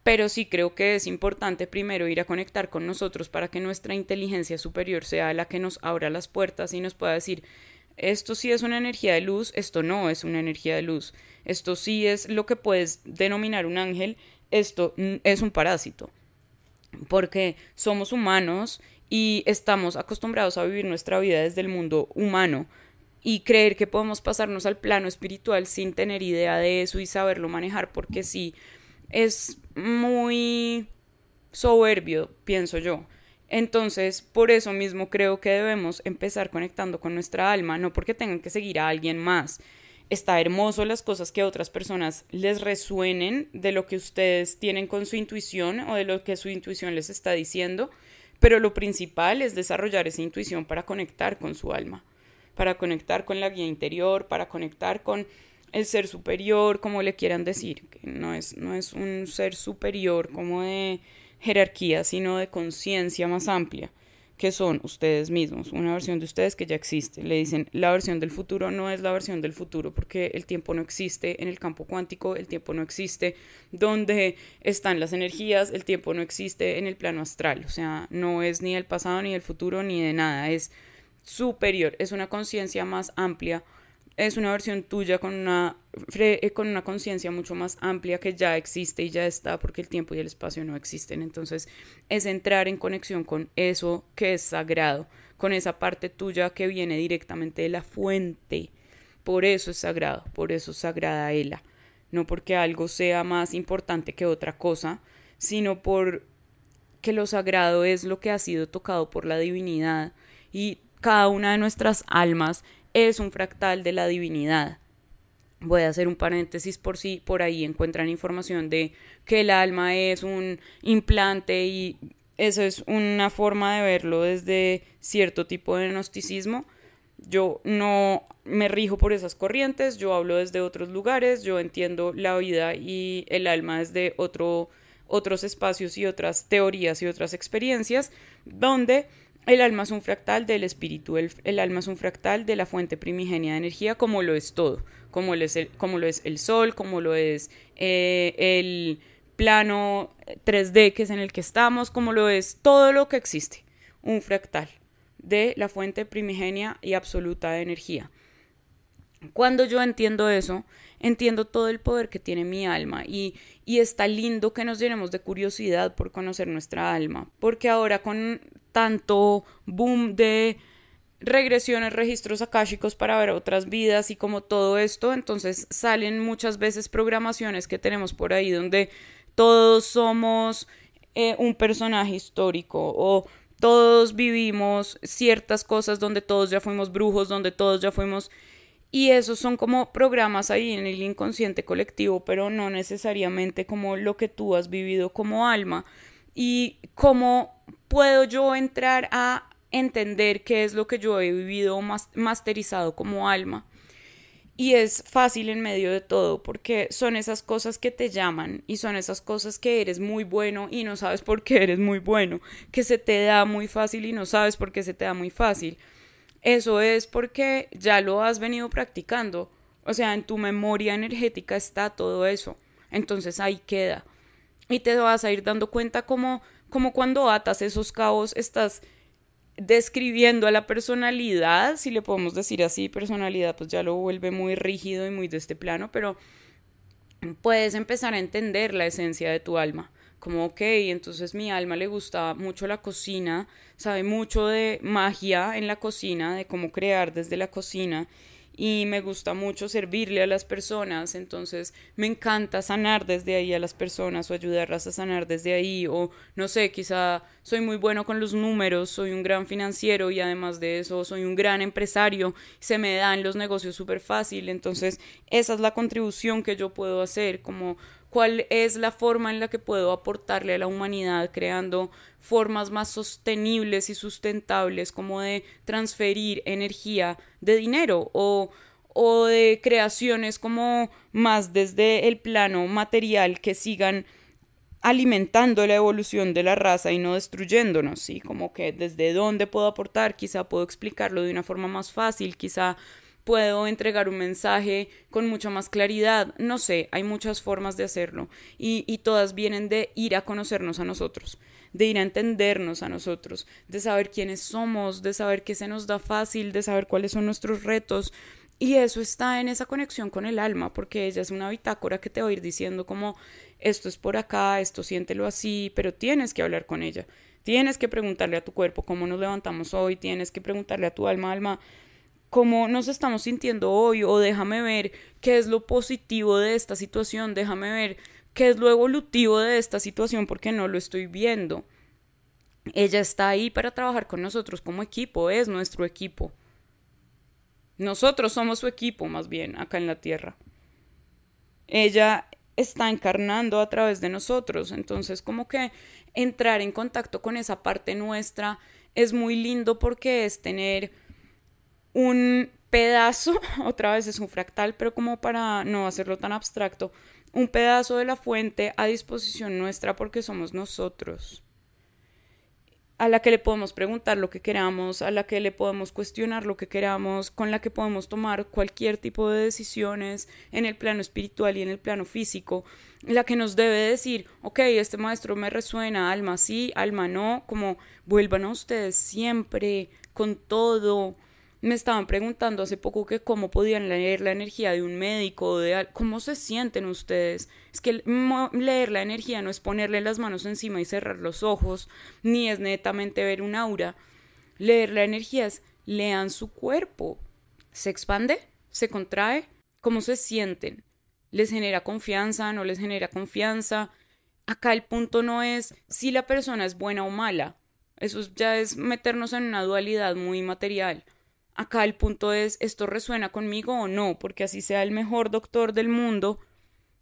[0.04, 3.95] Pero sí creo que es importante primero ir a conectar con nosotros para que nuestra
[3.95, 7.43] inteligencia superior sea la que nos abra las puertas y nos pueda decir,
[7.97, 11.13] esto sí es una energía de luz, esto no es una energía de luz,
[11.45, 14.17] esto sí es lo que puedes denominar un ángel,
[14.51, 16.10] esto es un parásito.
[17.08, 22.65] Porque somos humanos y estamos acostumbrados a vivir nuestra vida desde el mundo humano
[23.21, 27.49] y creer que podemos pasarnos al plano espiritual sin tener idea de eso y saberlo
[27.49, 28.53] manejar porque sí
[29.10, 30.88] es muy
[31.51, 33.05] soberbio, pienso yo.
[33.49, 38.39] Entonces, por eso mismo creo que debemos empezar conectando con nuestra alma, no porque tengan
[38.39, 39.60] que seguir a alguien más.
[40.10, 44.88] Está hermoso las cosas que a otras personas les resuenen de lo que ustedes tienen
[44.88, 47.89] con su intuición o de lo que su intuición les está diciendo,
[48.39, 52.03] pero lo principal es desarrollar esa intuición para conectar con su alma,
[52.55, 55.25] para conectar con la guía interior, para conectar con
[55.71, 60.29] el ser superior, como le quieran decir, que no es, no es un ser superior
[60.31, 60.99] como de
[61.39, 63.91] jerarquía, sino de conciencia más amplia
[64.38, 67.24] que son ustedes mismos, una versión de ustedes que ya existe.
[67.24, 70.74] Le dicen, la versión del futuro no es la versión del futuro porque el tiempo
[70.74, 73.36] no existe en el campo cuántico, el tiempo no existe
[73.71, 78.43] donde están las energías, el tiempo no existe en el plano astral, o sea, no
[78.43, 80.71] es ni el pasado ni el futuro ni de nada, es
[81.24, 83.63] superior, es una conciencia más amplia
[84.17, 85.78] es una versión tuya con una,
[86.13, 89.89] eh, con una conciencia mucho más amplia que ya existe y ya está porque el
[89.89, 91.21] tiempo y el espacio no existen.
[91.21, 91.67] Entonces
[92.08, 96.97] es entrar en conexión con eso que es sagrado, con esa parte tuya que viene
[96.97, 98.69] directamente de la fuente.
[99.23, 101.62] Por eso es sagrado, por eso es sagrada Ela.
[102.12, 105.01] No porque algo sea más importante que otra cosa,
[105.38, 106.23] sino por
[107.01, 110.13] que lo sagrado es lo que ha sido tocado por la divinidad
[110.51, 112.63] y cada una de nuestras almas
[112.95, 114.79] es un fractal de la divinidad.
[115.60, 118.93] Voy a hacer un paréntesis por si por ahí encuentran información de
[119.25, 121.97] que el alma es un implante y
[122.38, 126.65] eso es una forma de verlo desde cierto tipo de gnosticismo.
[127.17, 132.38] Yo no me rijo por esas corrientes, yo hablo desde otros lugares, yo entiendo la
[132.38, 134.69] vida y el alma desde otro,
[135.08, 138.13] otros espacios y otras teorías y otras experiencias,
[138.45, 139.08] donde
[139.45, 142.97] el alma es un fractal del espíritu, el, alma es un fractal de la fuente
[142.97, 147.51] primigenia de energía, como lo es todo, como lo es el, sol, como lo es
[147.75, 148.99] eh, el
[149.36, 150.13] plano
[150.45, 153.63] 3D que es en el que estamos, como lo es todo lo que existe,
[154.01, 154.69] un fractal
[155.19, 158.12] de la fuente primigenia y absoluta de energía.
[159.34, 160.65] Cuando yo entiendo eso,
[160.99, 165.12] entiendo todo el poder que tiene mi alma y, y está lindo que nos llenemos
[165.12, 170.58] de curiosidad por conocer nuestra alma, porque ahora con tanto boom de
[171.19, 176.88] regresiones, registros akáshicos para ver otras vidas y como todo esto, entonces salen muchas veces
[176.89, 178.89] programaciones que tenemos por ahí donde
[179.34, 180.67] todos somos
[181.15, 183.25] eh, un personaje histórico o
[183.60, 188.30] todos vivimos ciertas cosas donde todos ya fuimos brujos, donde todos ya fuimos...
[188.95, 194.15] Y esos son como programas ahí en el inconsciente colectivo, pero no necesariamente como lo
[194.15, 195.84] que tú has vivido como alma.
[196.34, 201.77] Y como puedo yo entrar a entender qué es lo que yo he vivido
[202.13, 203.65] masterizado como alma.
[204.55, 208.77] Y es fácil en medio de todo porque son esas cosas que te llaman y
[208.77, 212.39] son esas cosas que eres muy bueno y no sabes por qué eres muy bueno,
[212.71, 215.31] que se te da muy fácil y no sabes por qué se te da muy
[215.31, 215.77] fácil.
[216.45, 219.51] Eso es porque ya lo has venido practicando.
[219.84, 222.58] O sea, en tu memoria energética está todo eso.
[222.89, 224.05] Entonces ahí queda.
[224.69, 228.81] Y te vas a ir dando cuenta como como cuando atas esos cabos estás
[229.58, 234.55] describiendo a la personalidad, si le podemos decir así, personalidad pues ya lo vuelve muy
[234.55, 236.17] rígido y muy de este plano, pero
[237.41, 241.88] puedes empezar a entender la esencia de tu alma, como, ok, entonces mi alma le
[241.88, 247.38] gusta mucho la cocina, sabe mucho de magia en la cocina, de cómo crear desde
[247.38, 248.07] la cocina
[248.57, 253.59] y me gusta mucho servirle a las personas, entonces me encanta sanar desde ahí a
[253.59, 258.05] las personas o ayudarlas a sanar desde ahí o no sé, quizá soy muy bueno
[258.05, 262.33] con los números, soy un gran financiero y además de eso soy un gran empresario,
[262.59, 267.01] se me dan los negocios súper fácil, entonces esa es la contribución que yo puedo
[267.01, 267.77] hacer, como
[268.15, 272.88] cuál es la forma en la que puedo aportarle a la humanidad creando formas más
[272.88, 278.51] sostenibles y sustentables como de transferir energía de dinero o,
[278.93, 284.06] o de creaciones como más desde el plano material que sigan
[284.80, 288.21] alimentando la evolución de la raza y no destruyéndonos, ¿sí?
[288.21, 292.78] Como que desde dónde puedo aportar, quizá puedo explicarlo de una forma más fácil, quizá
[293.25, 296.33] puedo entregar un mensaje con mucha más claridad.
[296.38, 300.79] No sé, hay muchas formas de hacerlo y, y, todas vienen de ir a conocernos
[300.79, 301.38] a nosotros,
[301.73, 305.88] de ir a entendernos a nosotros, de saber quiénes somos, de saber qué se nos
[305.88, 308.13] da fácil, de saber cuáles son nuestros retos.
[308.57, 312.09] Y eso está en esa conexión con el alma, porque ella es una bitácora que
[312.09, 313.17] te va a ir diciendo como
[313.59, 317.05] esto es por acá, esto siéntelo así, pero tienes que hablar con ella.
[317.43, 321.07] Tienes que preguntarle a tu cuerpo cómo nos levantamos hoy, tienes que preguntarle a tu
[321.07, 321.59] alma, alma,
[322.36, 327.34] cómo nos estamos sintiendo hoy o déjame ver qué es lo positivo de esta situación,
[327.34, 327.95] déjame ver
[328.34, 331.63] qué es lo evolutivo de esta situación porque no lo estoy viendo.
[332.74, 336.34] Ella está ahí para trabajar con nosotros como equipo, es nuestro equipo.
[337.78, 340.36] Nosotros somos su equipo más bien acá en la Tierra.
[341.67, 345.71] Ella está encarnando a través de nosotros, entonces como que
[346.13, 348.60] entrar en contacto con esa parte nuestra
[348.93, 351.05] es muy lindo porque es tener
[351.95, 356.91] un pedazo, otra vez es un fractal, pero como para no hacerlo tan abstracto,
[357.31, 361.41] un pedazo de la fuente a disposición nuestra porque somos nosotros,
[362.97, 366.45] a la que le podemos preguntar lo que queramos, a la que le podemos cuestionar
[366.45, 370.99] lo que queramos, con la que podemos tomar cualquier tipo de decisiones en el plano
[370.99, 372.65] espiritual y en el plano físico,
[373.03, 377.77] la que nos debe decir, ok, este maestro me resuena, alma sí, alma no, como
[378.05, 381.15] vuelvan a ustedes siempre con todo,
[381.65, 385.88] me estaban preguntando hace poco que cómo podían leer la energía de un médico, de
[385.93, 387.49] cómo se sienten ustedes.
[387.73, 388.04] Es que
[388.54, 391.89] leer la energía no es ponerle las manos encima y cerrar los ojos,
[392.21, 393.95] ni es netamente ver un aura.
[394.60, 397.17] Leer la energía es lean su cuerpo.
[397.71, 398.38] ¿Se expande?
[398.69, 399.45] ¿Se contrae?
[399.82, 400.84] ¿Cómo se sienten?
[401.32, 402.54] ¿Les genera confianza?
[402.54, 403.89] ¿No les genera confianza?
[404.45, 407.58] Acá el punto no es si la persona es buena o mala.
[407.97, 411.04] Eso ya es meternos en una dualidad muy material
[411.56, 414.20] Acá el punto es, ¿esto resuena conmigo o no?
[414.20, 416.39] Porque así sea el mejor doctor del mundo,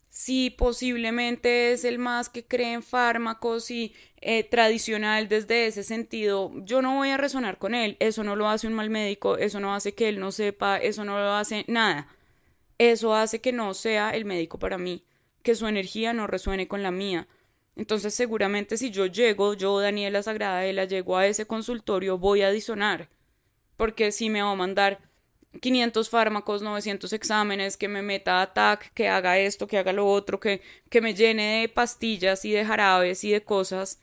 [0.10, 6.52] si posiblemente es el más que cree en fármacos y eh, tradicional desde ese sentido,
[6.66, 7.98] yo no voy a resonar con él.
[8.00, 11.04] Eso no lo hace un mal médico, eso no hace que él no sepa, eso
[11.04, 12.08] no lo hace nada.
[12.78, 15.04] Eso hace que no sea el médico para mí,
[15.42, 17.28] que su energía no resuene con la mía.
[17.76, 22.52] Entonces seguramente si yo llego, yo Daniela Sagrada, ella llego a ese consultorio, voy a
[22.52, 23.10] disonar
[23.78, 25.00] porque si me va a mandar
[25.62, 30.08] 500 fármacos, 900 exámenes, que me meta a TAC, que haga esto, que haga lo
[30.08, 34.02] otro, que, que me llene de pastillas y de jarabes y de cosas,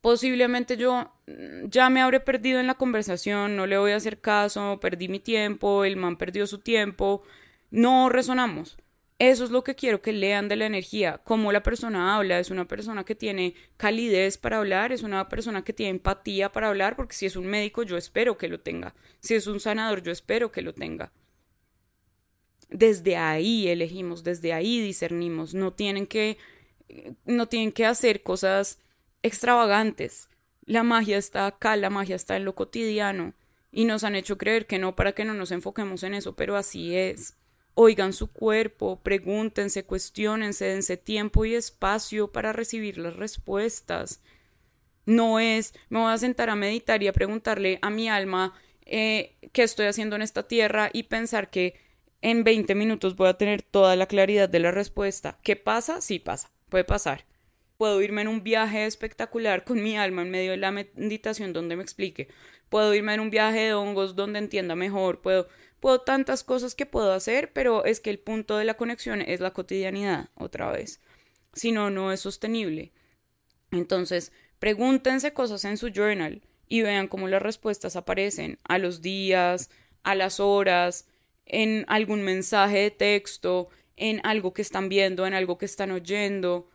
[0.00, 4.20] posiblemente yo mm, ya me habré perdido en la conversación, no le voy a hacer
[4.20, 7.22] caso, perdí mi tiempo, el man perdió su tiempo,
[7.70, 8.76] no resonamos.
[9.30, 12.50] Eso es lo que quiero que lean de la energía, cómo la persona habla, es
[12.50, 16.94] una persona que tiene calidez para hablar, es una persona que tiene empatía para hablar,
[16.94, 20.12] porque si es un médico yo espero que lo tenga, si es un sanador yo
[20.12, 21.10] espero que lo tenga.
[22.68, 26.36] Desde ahí elegimos, desde ahí discernimos, no tienen que
[27.24, 28.78] no tienen que hacer cosas
[29.22, 30.28] extravagantes.
[30.66, 33.32] La magia está acá, la magia está en lo cotidiano
[33.72, 36.56] y nos han hecho creer que no para que no nos enfoquemos en eso, pero
[36.56, 37.38] así es.
[37.74, 44.22] Oigan su cuerpo, pregúntense, cuestionense, dense tiempo y espacio para recibir las respuestas.
[45.06, 48.54] No es, me voy a sentar a meditar y a preguntarle a mi alma
[48.86, 51.74] eh, qué estoy haciendo en esta tierra y pensar que
[52.22, 55.38] en 20 minutos voy a tener toda la claridad de la respuesta.
[55.42, 56.00] ¿Qué pasa?
[56.00, 57.26] Sí pasa, puede pasar.
[57.76, 61.76] Puedo irme en un viaje espectacular con mi alma en medio de la meditación donde
[61.76, 62.28] me explique.
[62.68, 65.20] Puedo irme en un viaje de hongos donde entienda mejor.
[65.20, 65.48] Puedo
[65.84, 69.40] puedo tantas cosas que puedo hacer, pero es que el punto de la conexión es
[69.40, 71.02] la cotidianidad, otra vez.
[71.52, 72.94] Si no, no es sostenible.
[73.70, 79.68] Entonces, pregúntense cosas en su journal y vean cómo las respuestas aparecen a los días,
[80.04, 81.06] a las horas,
[81.44, 86.70] en algún mensaje de texto, en algo que están viendo, en algo que están oyendo.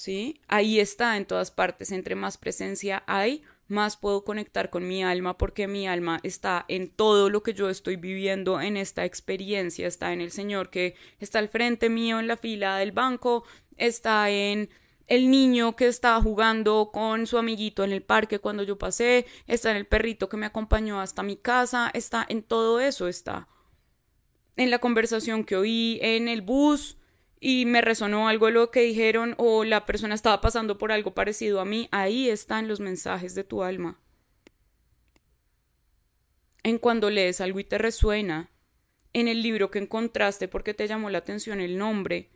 [0.00, 0.40] ¿Sí?
[0.48, 1.92] Ahí está en todas partes.
[1.92, 6.88] Entre más presencia hay, más puedo conectar con mi alma porque mi alma está en
[6.88, 11.38] todo lo que yo estoy viviendo en esta experiencia, está en el Señor que está
[11.38, 13.44] al frente mío en la fila del banco,
[13.76, 14.70] está en
[15.06, 19.70] el niño que estaba jugando con su amiguito en el parque cuando yo pasé, está
[19.70, 23.48] en el perrito que me acompañó hasta mi casa, está en todo eso, está
[24.56, 26.96] en la conversación que oí en el bus,
[27.40, 31.60] y me resonó algo lo que dijeron o la persona estaba pasando por algo parecido
[31.60, 33.98] a mí, ahí están los mensajes de tu alma.
[36.62, 38.50] En cuando lees algo y te resuena,
[39.14, 42.30] en el libro que encontraste porque te llamó la atención el nombre,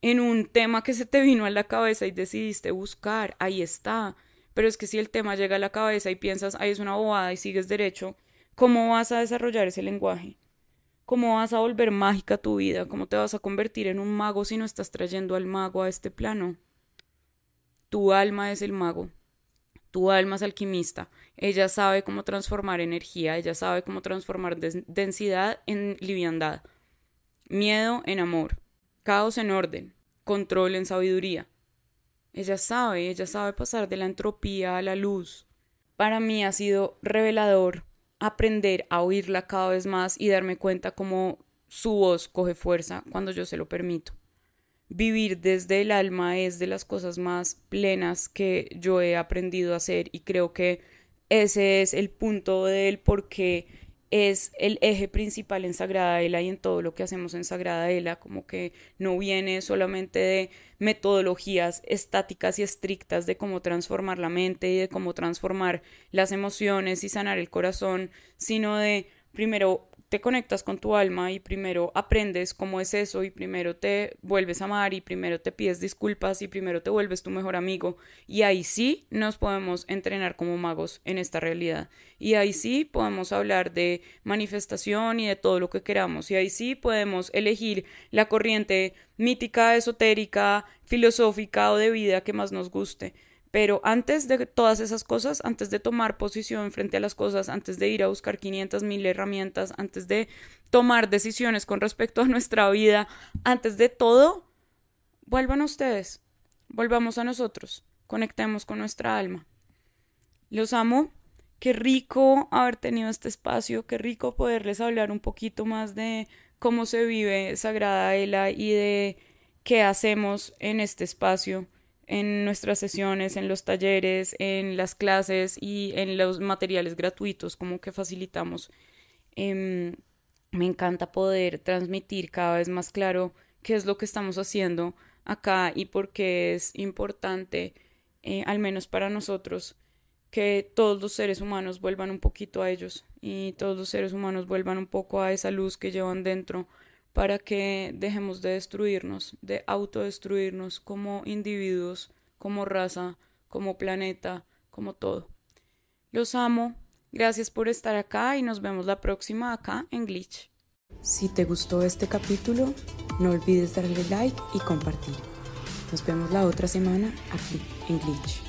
[0.00, 4.16] en un tema que se te vino a la cabeza y decidiste buscar, ahí está.
[4.54, 6.94] Pero es que si el tema llega a la cabeza y piensas, ahí es una
[6.94, 8.16] bobada y sigues derecho,
[8.54, 10.38] ¿cómo vas a desarrollar ese lenguaje?
[11.06, 12.86] ¿Cómo vas a volver mágica tu vida?
[12.88, 15.88] ¿Cómo te vas a convertir en un mago si no estás trayendo al mago a
[15.88, 16.56] este plano?
[17.90, 19.08] Tu alma es el mago.
[19.92, 21.08] Tu alma es alquimista.
[21.36, 26.64] Ella sabe cómo transformar energía, ella sabe cómo transformar densidad en liviandad,
[27.48, 28.60] miedo en amor,
[29.04, 29.94] caos en orden,
[30.24, 31.46] control en sabiduría.
[32.32, 35.46] Ella sabe, ella sabe pasar de la entropía a la luz.
[35.94, 37.84] Para mí ha sido revelador
[38.18, 43.30] aprender a oírla cada vez más y darme cuenta cómo su voz coge fuerza cuando
[43.30, 44.12] yo se lo permito.
[44.88, 49.78] Vivir desde el alma es de las cosas más plenas que yo he aprendido a
[49.78, 50.80] hacer y creo que
[51.28, 53.66] ese es el punto del por qué
[54.10, 57.90] es el eje principal en Sagrada Ela y en todo lo que hacemos en Sagrada
[57.90, 64.28] Ela, como que no viene solamente de metodologías estáticas y estrictas de cómo transformar la
[64.28, 65.82] mente y de cómo transformar
[66.12, 71.40] las emociones y sanar el corazón, sino de primero te conectas con tu alma y
[71.40, 75.80] primero aprendes cómo es eso y primero te vuelves a amar y primero te pides
[75.80, 77.96] disculpas y primero te vuelves tu mejor amigo.
[78.28, 81.90] Y ahí sí nos podemos entrenar como magos en esta realidad.
[82.20, 86.30] Y ahí sí podemos hablar de manifestación y de todo lo que queramos.
[86.30, 92.52] Y ahí sí podemos elegir la corriente mítica, esotérica, filosófica o de vida que más
[92.52, 93.14] nos guste
[93.56, 97.78] pero antes de todas esas cosas, antes de tomar posición frente a las cosas, antes
[97.78, 100.28] de ir a buscar 500 mil herramientas, antes de
[100.68, 103.08] tomar decisiones con respecto a nuestra vida,
[103.44, 104.44] antes de todo,
[105.24, 106.20] vuelvan a ustedes,
[106.68, 109.46] volvamos a nosotros, conectemos con nuestra alma.
[110.50, 111.10] Los amo.
[111.58, 116.28] Qué rico haber tenido este espacio, qué rico poderles hablar un poquito más de
[116.58, 119.16] cómo se vive Sagrada Ela y de
[119.62, 121.68] qué hacemos en este espacio
[122.06, 127.80] en nuestras sesiones, en los talleres, en las clases y en los materiales gratuitos como
[127.80, 128.70] que facilitamos.
[129.34, 129.96] Em,
[130.52, 134.94] me encanta poder transmitir cada vez más claro qué es lo que estamos haciendo
[135.24, 137.74] acá y por qué es importante,
[138.22, 139.76] eh, al menos para nosotros,
[140.30, 144.46] que todos los seres humanos vuelvan un poquito a ellos y todos los seres humanos
[144.46, 146.68] vuelvan un poco a esa luz que llevan dentro
[147.16, 153.16] para que dejemos de destruirnos, de autodestruirnos como individuos, como raza,
[153.48, 155.30] como planeta, como todo.
[156.12, 156.74] Los amo,
[157.12, 160.50] gracias por estar acá y nos vemos la próxima acá en Glitch.
[161.00, 162.74] Si te gustó este capítulo,
[163.18, 165.14] no olvides darle like y compartir.
[165.90, 168.45] Nos vemos la otra semana aquí en Glitch.